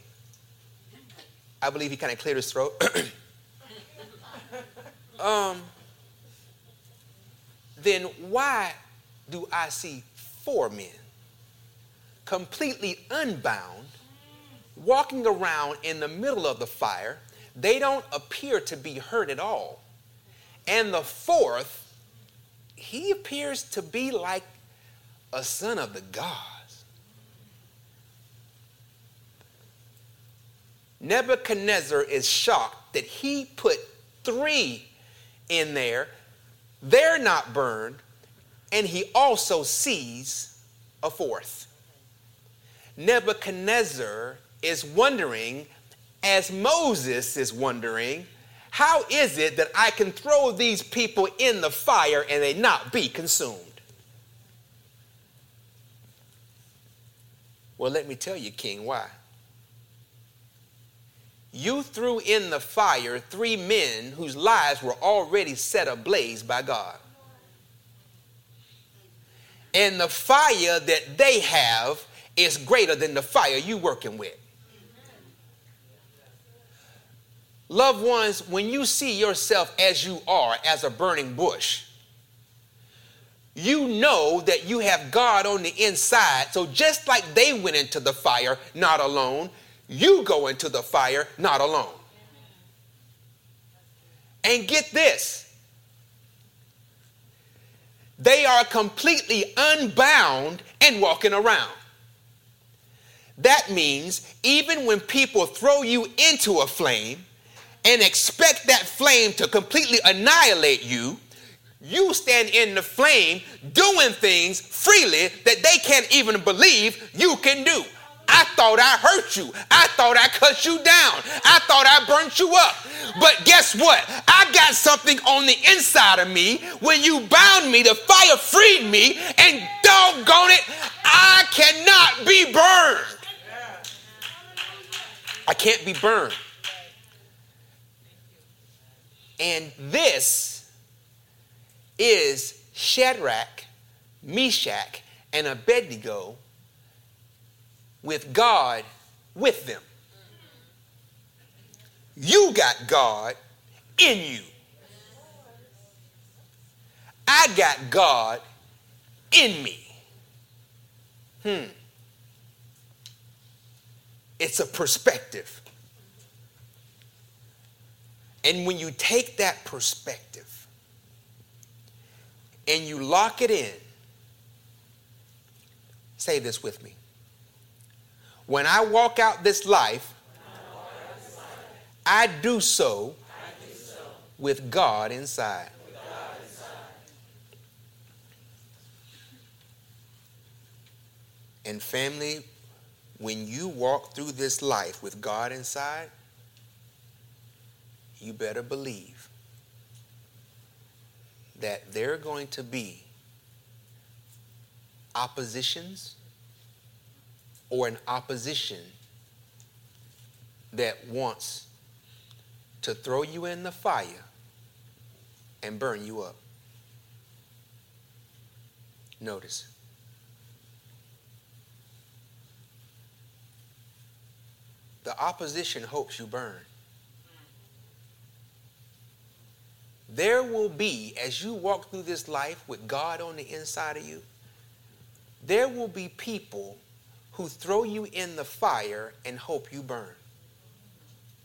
[1.62, 2.72] I believe he kind of cleared his throat.
[5.20, 5.62] um,
[7.80, 8.72] then why
[9.30, 10.88] do I see four men?
[12.24, 13.86] Completely unbound,
[14.76, 17.18] walking around in the middle of the fire.
[17.56, 19.82] They don't appear to be hurt at all.
[20.66, 21.92] And the fourth,
[22.76, 24.44] he appears to be like
[25.32, 26.84] a son of the gods.
[31.00, 33.76] Nebuchadnezzar is shocked that he put
[34.24, 34.86] three
[35.50, 36.08] in there.
[36.82, 37.96] They're not burned.
[38.72, 40.58] And he also sees
[41.02, 41.66] a fourth.
[42.96, 45.66] Nebuchadnezzar is wondering,
[46.22, 48.26] as Moses is wondering,
[48.70, 52.92] how is it that I can throw these people in the fire and they not
[52.92, 53.58] be consumed?
[57.78, 59.06] Well, let me tell you, King, why.
[61.52, 66.96] You threw in the fire three men whose lives were already set ablaze by God.
[69.72, 72.04] And the fire that they have
[72.36, 74.36] is greater than the fire you working with.
[77.68, 81.84] Loved ones, when you see yourself as you are, as a burning bush,
[83.54, 86.48] you know that you have God on the inside.
[86.52, 89.48] So just like they went into the fire not alone,
[89.88, 91.94] you go into the fire not alone.
[94.42, 95.44] And get this
[98.18, 101.72] they are completely unbound and walking around.
[103.38, 107.24] That means even when people throw you into a flame
[107.84, 111.18] and expect that flame to completely annihilate you,
[111.80, 113.42] you stand in the flame
[113.72, 117.84] doing things freely that they can't even believe you can do.
[118.26, 119.52] I thought I hurt you.
[119.70, 121.22] I thought I cut you down.
[121.44, 122.74] I thought I burnt you up.
[123.20, 124.02] But guess what?
[124.26, 126.58] I got something on the inside of me.
[126.80, 130.64] When you bound me, the fire freed me, and doggone it,
[131.04, 133.23] I cannot be burned.
[135.46, 136.34] I can't be burned.
[139.38, 140.70] And this
[141.98, 143.64] is Shadrach,
[144.22, 145.02] Meshach,
[145.32, 146.36] and Abednego
[148.02, 148.84] with God
[149.34, 149.82] with them.
[152.16, 153.34] You got God
[153.98, 154.40] in you.
[157.26, 158.40] I got God
[159.32, 159.80] in me.
[161.42, 161.64] Hmm.
[164.44, 165.62] It's a perspective.
[168.44, 170.66] And when you take that perspective
[172.68, 173.72] and you lock it in,
[176.18, 176.92] say this with me.
[178.44, 180.12] When I walk out this life,
[182.04, 183.14] I do so
[184.38, 185.70] with God inside.
[191.64, 192.44] And family,
[193.24, 196.10] when you walk through this life with God inside,
[198.18, 199.30] you better believe
[201.58, 203.02] that there are going to be
[205.14, 206.16] oppositions
[207.70, 208.80] or an opposition
[210.74, 211.66] that wants
[212.82, 214.26] to throw you in the fire
[215.62, 216.36] and burn you up.
[219.18, 219.73] Notice.
[225.04, 226.56] The opposition hopes you burn.
[230.08, 234.06] There will be, as you walk through this life with God on the inside of
[234.06, 234.22] you,
[235.44, 236.76] there will be people
[237.32, 240.14] who throw you in the fire and hope you burn.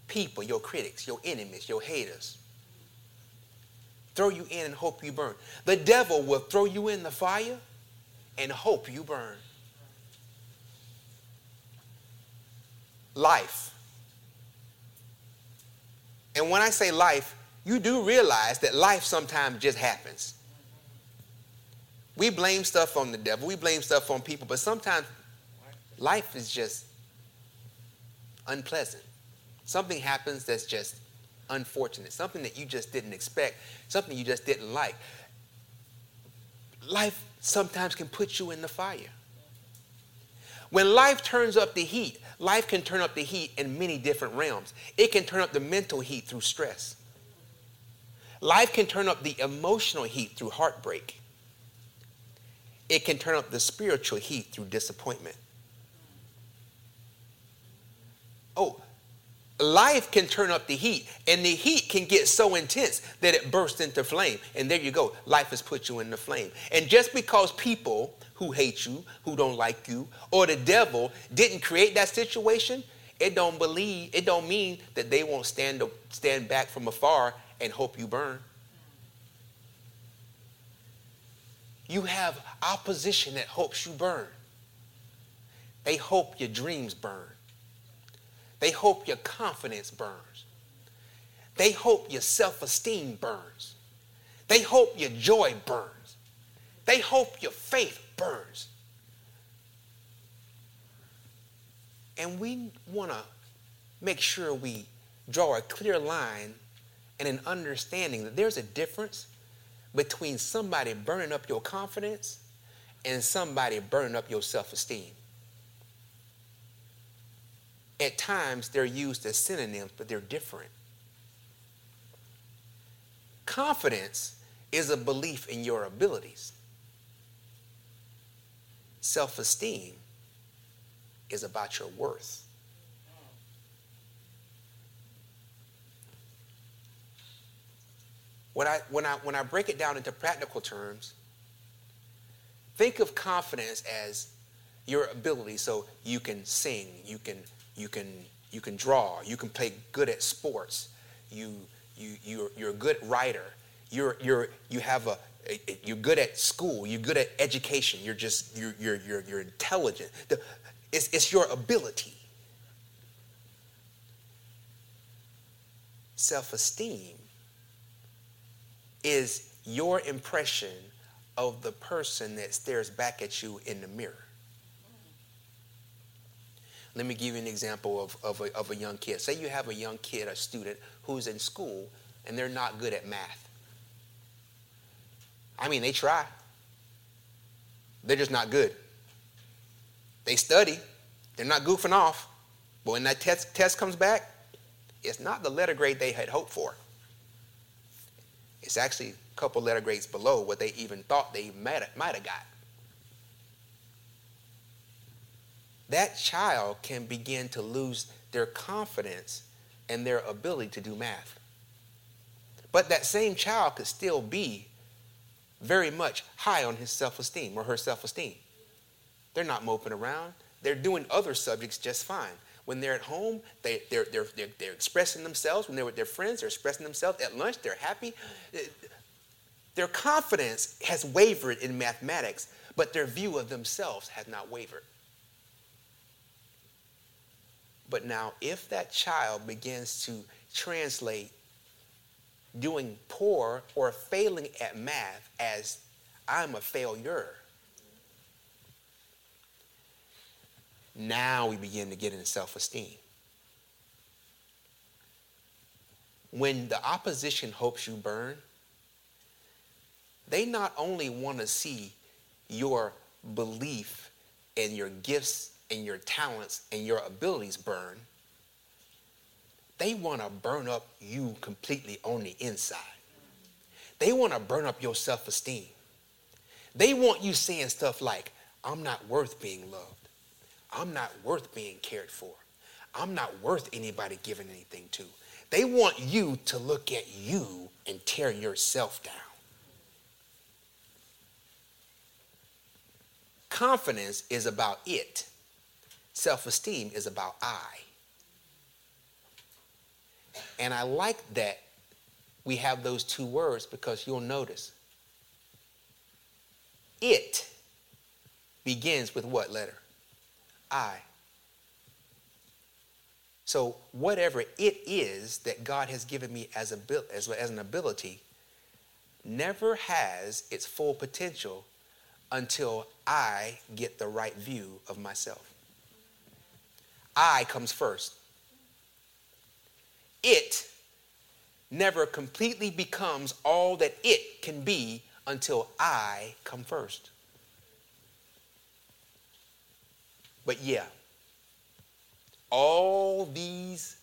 [0.07, 2.37] People, your critics, your enemies, your haters.
[4.15, 5.35] Throw you in and hope you burn.
[5.65, 7.57] The devil will throw you in the fire
[8.37, 9.35] and hope you burn.
[13.19, 13.73] Life.
[16.35, 20.35] And when I say life, you do realize that life sometimes just happens.
[22.15, 25.05] We blame stuff on the devil, we blame stuff on people, but sometimes
[25.97, 26.85] life is just
[28.47, 29.03] unpleasant.
[29.65, 30.95] Something happens that's just
[31.49, 33.55] unfortunate, something that you just didn't expect,
[33.89, 34.95] something you just didn't like.
[36.89, 39.11] Life sometimes can put you in the fire.
[40.69, 44.35] When life turns up the heat, life can turn up the heat in many different
[44.35, 44.73] realms.
[44.97, 46.95] It can turn up the mental heat through stress.
[48.41, 51.19] Life can turn up the emotional heat through heartbreak.
[52.87, 55.35] It can turn up the spiritual heat through disappointment.
[58.55, 58.81] Oh,
[59.59, 63.51] life can turn up the heat, and the heat can get so intense that it
[63.51, 64.39] bursts into flame.
[64.55, 65.15] And there you go.
[65.25, 66.51] Life has put you in the flame.
[66.71, 71.61] And just because people who hate you, who don't like you, or the devil didn't
[71.61, 72.83] create that situation,
[73.19, 77.71] it don't believe, it don't mean that they won't stand stand back from afar and
[77.73, 78.39] hope you burn.
[81.87, 84.27] You have opposition that hopes you burn.
[85.83, 87.27] They hope your dreams burn.
[88.59, 90.45] They hope your confidence burns.
[91.55, 93.75] They hope your self esteem burns.
[94.47, 96.15] They hope your joy burns.
[96.85, 98.67] They hope your faith burns.
[102.17, 103.23] And we want to
[104.01, 104.85] make sure we
[105.29, 106.53] draw a clear line
[107.19, 109.27] and an understanding that there's a difference
[109.95, 112.39] between somebody burning up your confidence
[113.05, 115.11] and somebody burning up your self esteem.
[117.99, 120.69] At times, they're used as synonyms, but they're different.
[123.45, 124.35] Confidence
[124.71, 126.53] is a belief in your abilities.
[129.01, 129.93] Self esteem
[131.29, 132.43] is about your worth.
[138.53, 141.13] When I, when, I, when I break it down into practical terms,
[142.75, 144.27] think of confidence as
[144.85, 147.37] your ability so you can sing, you can,
[147.79, 148.07] you can,
[148.51, 150.89] you can draw, you can play good at sports,
[151.31, 151.55] you,
[151.95, 153.45] you, you're, you're a good writer,
[153.89, 155.17] you're, you're, you have a,
[155.83, 160.11] you're good at school, you're good at education, you're just, you're, you're, you're, you're intelligent.
[160.27, 160.39] The,
[160.91, 162.13] it's, it's your ability.
[166.15, 167.15] Self esteem
[169.03, 170.73] is your impression
[171.37, 174.28] of the person that stares back at you in the mirror.
[176.95, 179.21] Let me give you an example of, of, a, of a young kid.
[179.21, 181.87] Say you have a young kid, a student, who's in school
[182.25, 183.49] and they're not good at math.
[185.57, 186.25] I mean, they try,
[188.03, 188.73] they're just not good.
[190.25, 190.77] They study,
[191.35, 192.27] they're not goofing off,
[192.85, 194.29] but when that test, test comes back,
[195.03, 196.75] it's not the letter grade they had hoped for.
[198.61, 202.45] It's actually a couple letter grades below what they even thought they might have got.
[205.89, 209.43] That child can begin to lose their confidence
[209.89, 211.39] and their ability to do math.
[212.71, 214.67] But that same child could still be
[215.61, 218.35] very much high on his self esteem or her self esteem.
[219.33, 222.33] They're not moping around, they're doing other subjects just fine.
[222.65, 225.67] When they're at home, they, they're, they're, they're, they're expressing themselves.
[225.67, 227.19] When they're with their friends, they're expressing themselves.
[227.19, 228.13] At lunch, they're happy.
[229.73, 234.83] Their confidence has wavered in mathematics, but their view of themselves has not wavered.
[237.89, 240.23] But now, if that child begins to
[240.53, 241.31] translate
[242.59, 245.79] doing poor or failing at math as
[246.27, 247.35] I'm a failure,
[250.99, 252.97] Now we begin to get into self esteem.
[256.31, 258.35] When the opposition hopes you burn,
[260.27, 261.93] they not only want to see
[262.49, 262.91] your
[263.33, 264.11] belief
[264.57, 267.97] and your gifts and your talents and your abilities burn,
[269.77, 272.77] they want to burn up you completely on the inside.
[273.99, 275.65] They want to burn up your self esteem.
[276.75, 278.31] They want you saying stuff like,
[278.63, 280.07] I'm not worth being loved.
[280.71, 282.31] I'm not worth being cared for.
[282.93, 285.03] I'm not worth anybody giving anything to.
[285.49, 289.13] They want you to look at you and tear yourself down.
[293.49, 295.27] Confidence is about it,
[296.19, 297.79] self esteem is about I.
[300.59, 301.59] And I like that
[302.43, 304.71] we have those two words because you'll notice
[307.01, 307.47] it
[308.65, 309.75] begins with what letter?
[310.69, 310.97] I.
[313.45, 316.77] So, whatever it is that God has given me as, a,
[317.13, 318.19] as, as an ability
[319.23, 321.65] never has its full potential
[322.31, 325.48] until I get the right view of myself.
[327.21, 328.13] I comes first.
[330.23, 330.65] It
[331.69, 337.09] never completely becomes all that it can be until I come first.
[340.45, 340.85] But yeah,
[342.49, 343.97] all these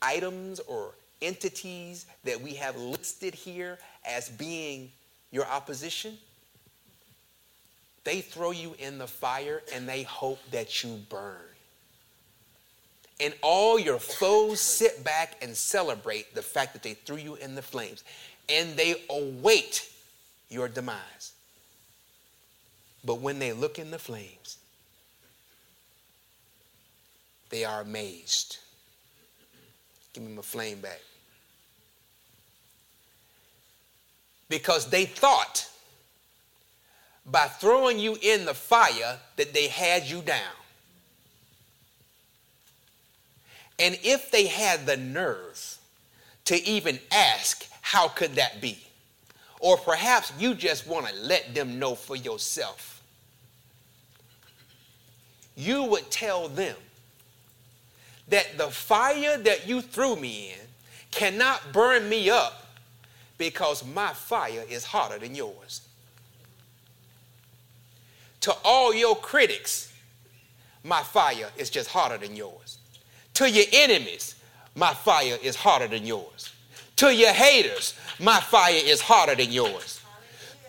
[0.00, 4.92] items or entities that we have listed here as being
[5.32, 6.18] your opposition,
[8.04, 11.36] they throw you in the fire and they hope that you burn.
[13.20, 17.54] And all your foes sit back and celebrate the fact that they threw you in
[17.54, 18.04] the flames.
[18.48, 19.90] And they await
[20.50, 21.32] your demise.
[23.04, 24.58] But when they look in the flames,
[27.50, 28.58] they are amazed.
[30.12, 31.00] Give me my flame back.
[34.48, 35.68] Because they thought
[37.26, 40.52] by throwing you in the fire that they had you down.
[43.78, 45.78] And if they had the nerve
[46.44, 48.78] to even ask, how could that be?
[49.60, 53.02] Or perhaps you just want to let them know for yourself.
[55.56, 56.76] You would tell them
[58.28, 60.66] that the fire that you threw me in
[61.10, 62.76] cannot burn me up
[63.38, 65.82] because my fire is hotter than yours.
[68.44, 69.90] To all your critics,
[70.82, 72.76] my fire is just hotter than yours.
[73.34, 74.34] To your enemies,
[74.74, 76.52] my fire is hotter than yours.
[76.96, 80.02] To your haters, my fire is hotter than yours.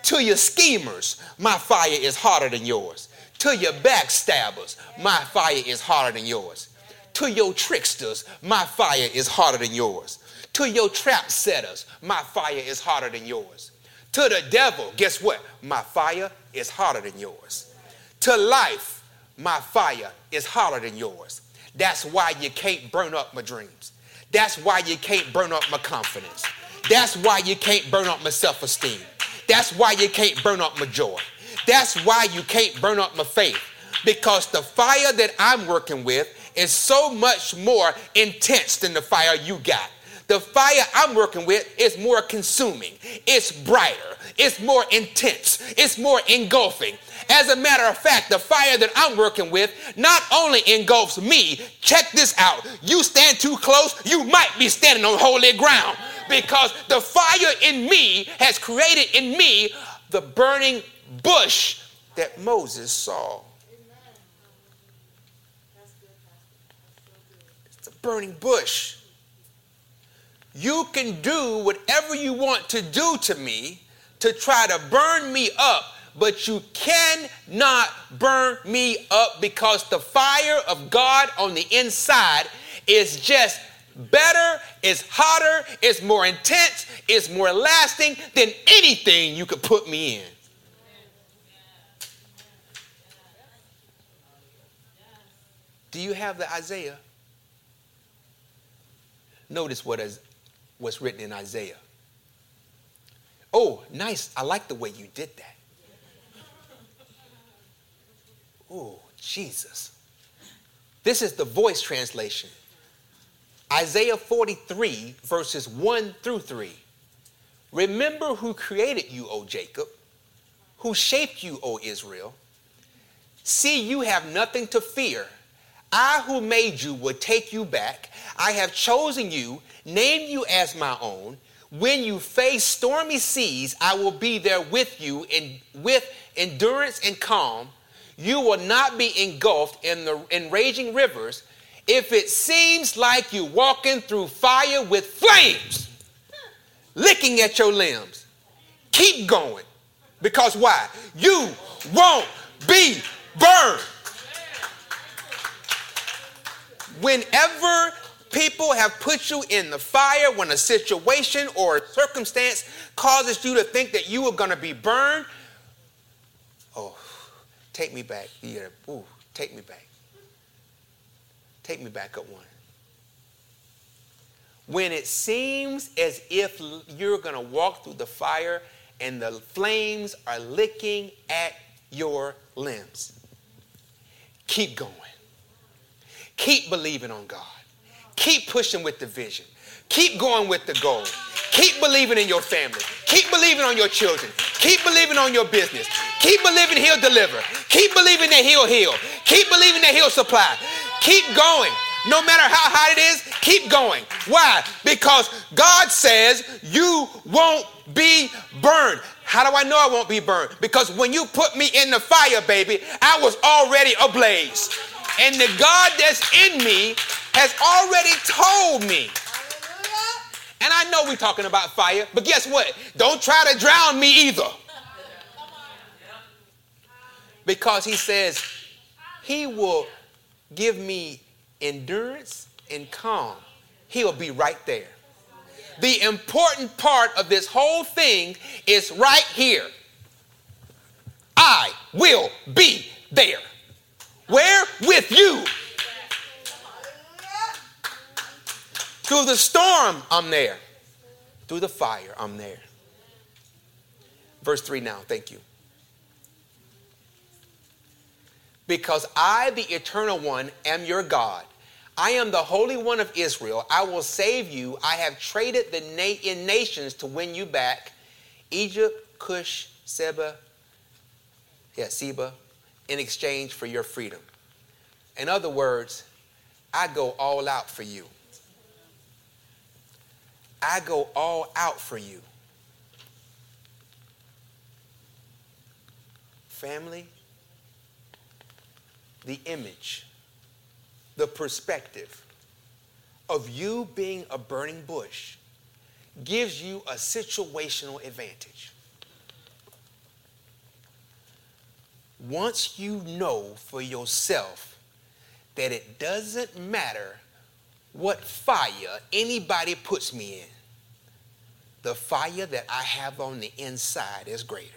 [0.04, 3.10] To your schemers, my fire is hotter than yours.
[3.40, 6.70] To your backstabbers, my fire is hotter than yours.
[7.16, 10.20] To your tricksters, my fire is hotter than yours.
[10.54, 13.72] To your trap setters, my fire is hotter than yours.
[14.16, 15.44] To the devil, guess what?
[15.62, 17.76] My fire is hotter than yours.
[18.22, 19.04] To life,
[19.38, 21.42] my fire is hotter than yours.
[21.76, 23.92] That's why you can't burn up my dreams.
[24.32, 26.46] That's why you can't burn up my confidence.
[26.90, 29.02] That's why you can't burn up my self esteem.
[29.50, 31.20] That's why you can't burn up my joy.
[31.68, 33.60] That's why you can't burn up my faith.
[34.06, 39.36] Because the fire that I'm working with is so much more intense than the fire
[39.36, 39.90] you got.
[40.28, 42.94] The fire I'm working with is more consuming,
[43.28, 46.96] it's brighter, it's more intense, it's more engulfing.
[47.30, 51.62] As a matter of fact, the fire that I'm working with not only engulfs me,
[51.82, 52.68] check this out.
[52.82, 55.98] You stand too close, you might be standing on holy ground
[56.28, 59.70] because the fire in me has created in me
[60.10, 60.82] the burning
[61.22, 61.82] bush
[62.16, 63.42] that Moses saw.
[67.78, 68.95] It's a burning bush.
[70.56, 73.82] You can do whatever you want to do to me
[74.20, 80.62] to try to burn me up but you cannot burn me up because the fire
[80.68, 82.46] of God on the inside
[82.88, 83.60] is just
[83.96, 90.18] better, is hotter, is more intense, is more lasting than anything you could put me
[90.18, 90.24] in.
[95.92, 96.98] Do you have the Isaiah?
[99.50, 100.00] Notice what
[100.78, 101.78] what's written in Isaiah.
[103.54, 104.32] Oh, nice.
[104.36, 105.56] I like the way you did that.
[108.70, 109.92] Oh, Jesus.
[111.04, 112.50] This is the voice translation.
[113.72, 116.72] Isaiah 43, verses 1 through 3.
[117.72, 119.88] Remember who created you, O Jacob,
[120.80, 122.34] who shaped you, O Israel.
[123.44, 125.28] See, you have nothing to fear.
[125.92, 128.10] I who made you will take you back.
[128.38, 131.38] I have chosen you, named you as my own.
[131.72, 135.26] When you face stormy seas, I will be there with you
[135.74, 137.70] with endurance and calm.
[138.18, 141.44] You will not be engulfed in the in raging rivers.
[141.88, 145.90] If it seems like you're walking through fire with flames
[146.96, 148.26] licking at your limbs,
[148.92, 149.66] keep going.
[150.22, 150.88] Because why?
[151.16, 151.50] You
[151.94, 152.28] won't
[152.68, 153.02] be
[153.38, 153.82] burned.
[157.02, 157.94] Whenever
[158.32, 163.56] people have put you in the fire, when a situation or a circumstance causes you
[163.56, 165.26] to think that you are going to be burned,
[166.76, 166.98] oh,
[167.74, 168.30] take me back.
[168.42, 169.88] Yeah, ooh, take me back.
[171.64, 172.44] Take me back up one.
[174.68, 178.62] When it seems as if you're going to walk through the fire
[179.00, 181.54] and the flames are licking at
[181.92, 183.20] your limbs,
[184.48, 184.92] keep going.
[186.38, 187.42] Keep believing on God.
[188.16, 189.46] Keep pushing with the vision.
[189.90, 191.04] Keep going with the goal.
[191.52, 192.80] Keep believing in your family.
[193.06, 194.32] Keep believing on your children.
[194.38, 195.88] Keep believing on your business.
[196.20, 197.40] Keep believing He'll deliver.
[197.70, 198.94] Keep believing that He'll heal.
[199.26, 200.58] Keep believing that He'll supply.
[201.02, 201.72] Keep going.
[202.08, 204.04] No matter how hot it is, keep going.
[204.28, 204.64] Why?
[204.84, 207.66] Because God says you won't
[207.96, 208.30] be
[208.62, 209.02] burned.
[209.24, 210.56] How do I know I won't be burned?
[210.62, 214.70] Because when you put me in the fire, baby, I was already ablaze.
[215.22, 216.96] And the God that's in me
[217.34, 219.10] has already told me.
[220.62, 222.74] And I know we're talking about fire, but guess what?
[222.98, 224.48] Don't try to drown me either.
[227.46, 228.42] Because he says
[229.24, 229.86] he will
[230.56, 231.22] give me
[231.62, 233.36] endurance and calm.
[233.88, 234.88] He'll be right there.
[235.82, 238.36] The important part of this whole thing
[238.66, 239.68] is right here.
[241.38, 243.40] I will be there.
[244.28, 244.66] Where?
[244.82, 245.44] With you.
[249.04, 250.58] Through the storm, I'm there.
[251.48, 252.60] Through the fire, I'm there.
[254.42, 255.40] Verse 3 now, thank you.
[258.68, 261.46] Because I, the eternal one, am your God.
[261.98, 263.66] I am the Holy One of Israel.
[263.70, 264.78] I will save you.
[264.84, 267.92] I have traded the na- in nations to win you back
[268.52, 270.36] Egypt, Cush, Seba,
[271.76, 272.34] yeah, Seba,
[272.88, 274.20] in exchange for your freedom.
[275.18, 276.04] In other words,
[276.74, 278.06] I go all out for you.
[280.62, 282.22] I go all out for you.
[286.48, 287.06] Family,
[289.26, 290.06] the image,
[291.16, 292.24] the perspective
[293.30, 295.38] of you being a burning bush
[296.24, 298.72] gives you a situational advantage.
[302.20, 304.78] Once you know for yourself
[305.56, 307.18] that it doesn't matter
[307.94, 310.48] what fire anybody puts me in,
[311.82, 314.72] the fire that I have on the inside is greater.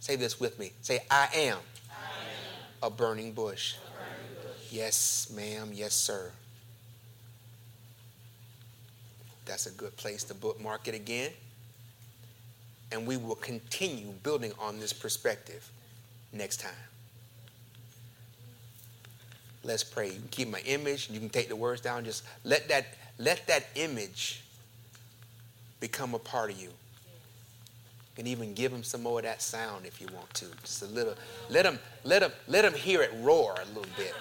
[0.00, 0.72] Say this with me.
[0.82, 1.58] Say, I am,
[1.90, 2.84] I am.
[2.84, 3.74] A, burning a burning bush.
[4.70, 5.70] Yes, ma'am.
[5.72, 6.30] Yes, sir.
[9.44, 11.30] That's a good place to bookmark it again
[12.92, 15.70] and we will continue building on this perspective
[16.32, 16.72] next time.
[19.62, 20.06] Let's pray.
[20.06, 22.86] You can keep my image, you can take the words down, just let that
[23.18, 24.42] let that image
[25.80, 26.70] become a part of you.
[28.16, 30.46] And even give them some more of that sound if you want to.
[30.62, 31.14] Just a little
[31.50, 34.14] let them let them let them hear it roar a little bit.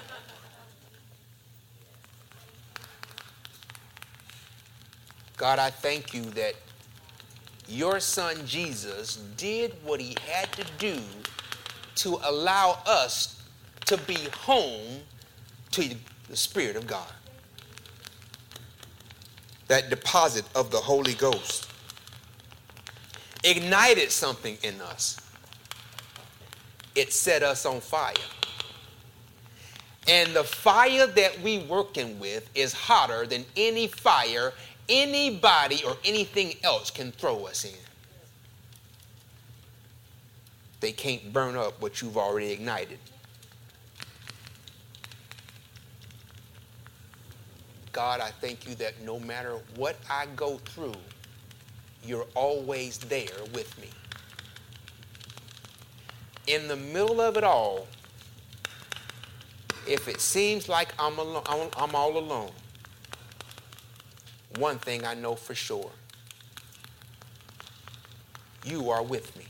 [5.38, 6.56] God, I thank you that
[7.68, 11.00] your son Jesus did what he had to do
[11.96, 13.42] to allow us
[13.86, 15.02] to be home
[15.72, 15.96] to
[16.30, 17.12] the Spirit of God.
[19.68, 21.70] That deposit of the Holy Ghost
[23.44, 25.18] ignited something in us.
[26.96, 28.14] It set us on fire.
[30.08, 34.54] And the fire that we're working with is hotter than any fire
[34.90, 37.72] anybody or anything else can throw us in.
[40.80, 43.00] They can't burn up what you've already ignited.
[47.92, 50.94] God, I thank you that no matter what I go through,
[52.04, 53.90] you're always there with me.
[56.46, 57.88] In the middle of it all,
[59.88, 61.44] if it seems like I'm, alone,
[61.76, 62.52] I'm all alone,
[64.56, 65.92] one thing I know for sure
[68.66, 69.46] you are with me.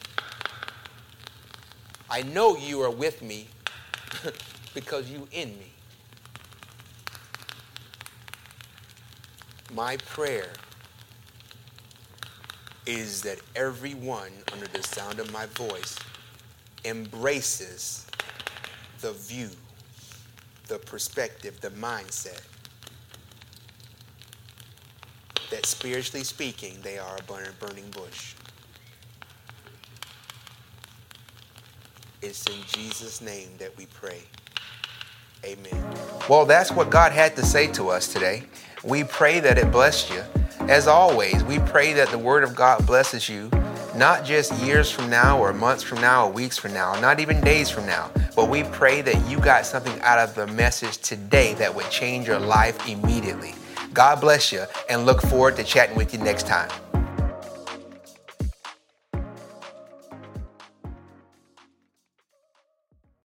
[2.10, 3.48] I know you are with me
[4.74, 5.72] because you in me.
[9.74, 10.50] My prayer
[12.86, 15.98] is that everyone under the sound of my voice
[16.86, 18.08] embraces
[19.02, 19.50] the view,
[20.68, 22.42] the perspective, the mindset
[25.50, 28.36] that spiritually speaking, they are a burning bush.
[32.22, 34.22] It's in Jesus' name that we pray.
[35.46, 35.96] Amen.
[36.28, 38.44] Well, that's what God had to say to us today.
[38.84, 40.24] We pray that it blessed you.
[40.62, 43.50] As always, we pray that the Word of God blesses you,
[43.96, 47.40] not just years from now or months from now or weeks from now, not even
[47.42, 51.54] days from now, but we pray that you got something out of the message today
[51.56, 53.54] that would change your life immediately.
[53.98, 56.70] God bless you and look forward to chatting with you next time.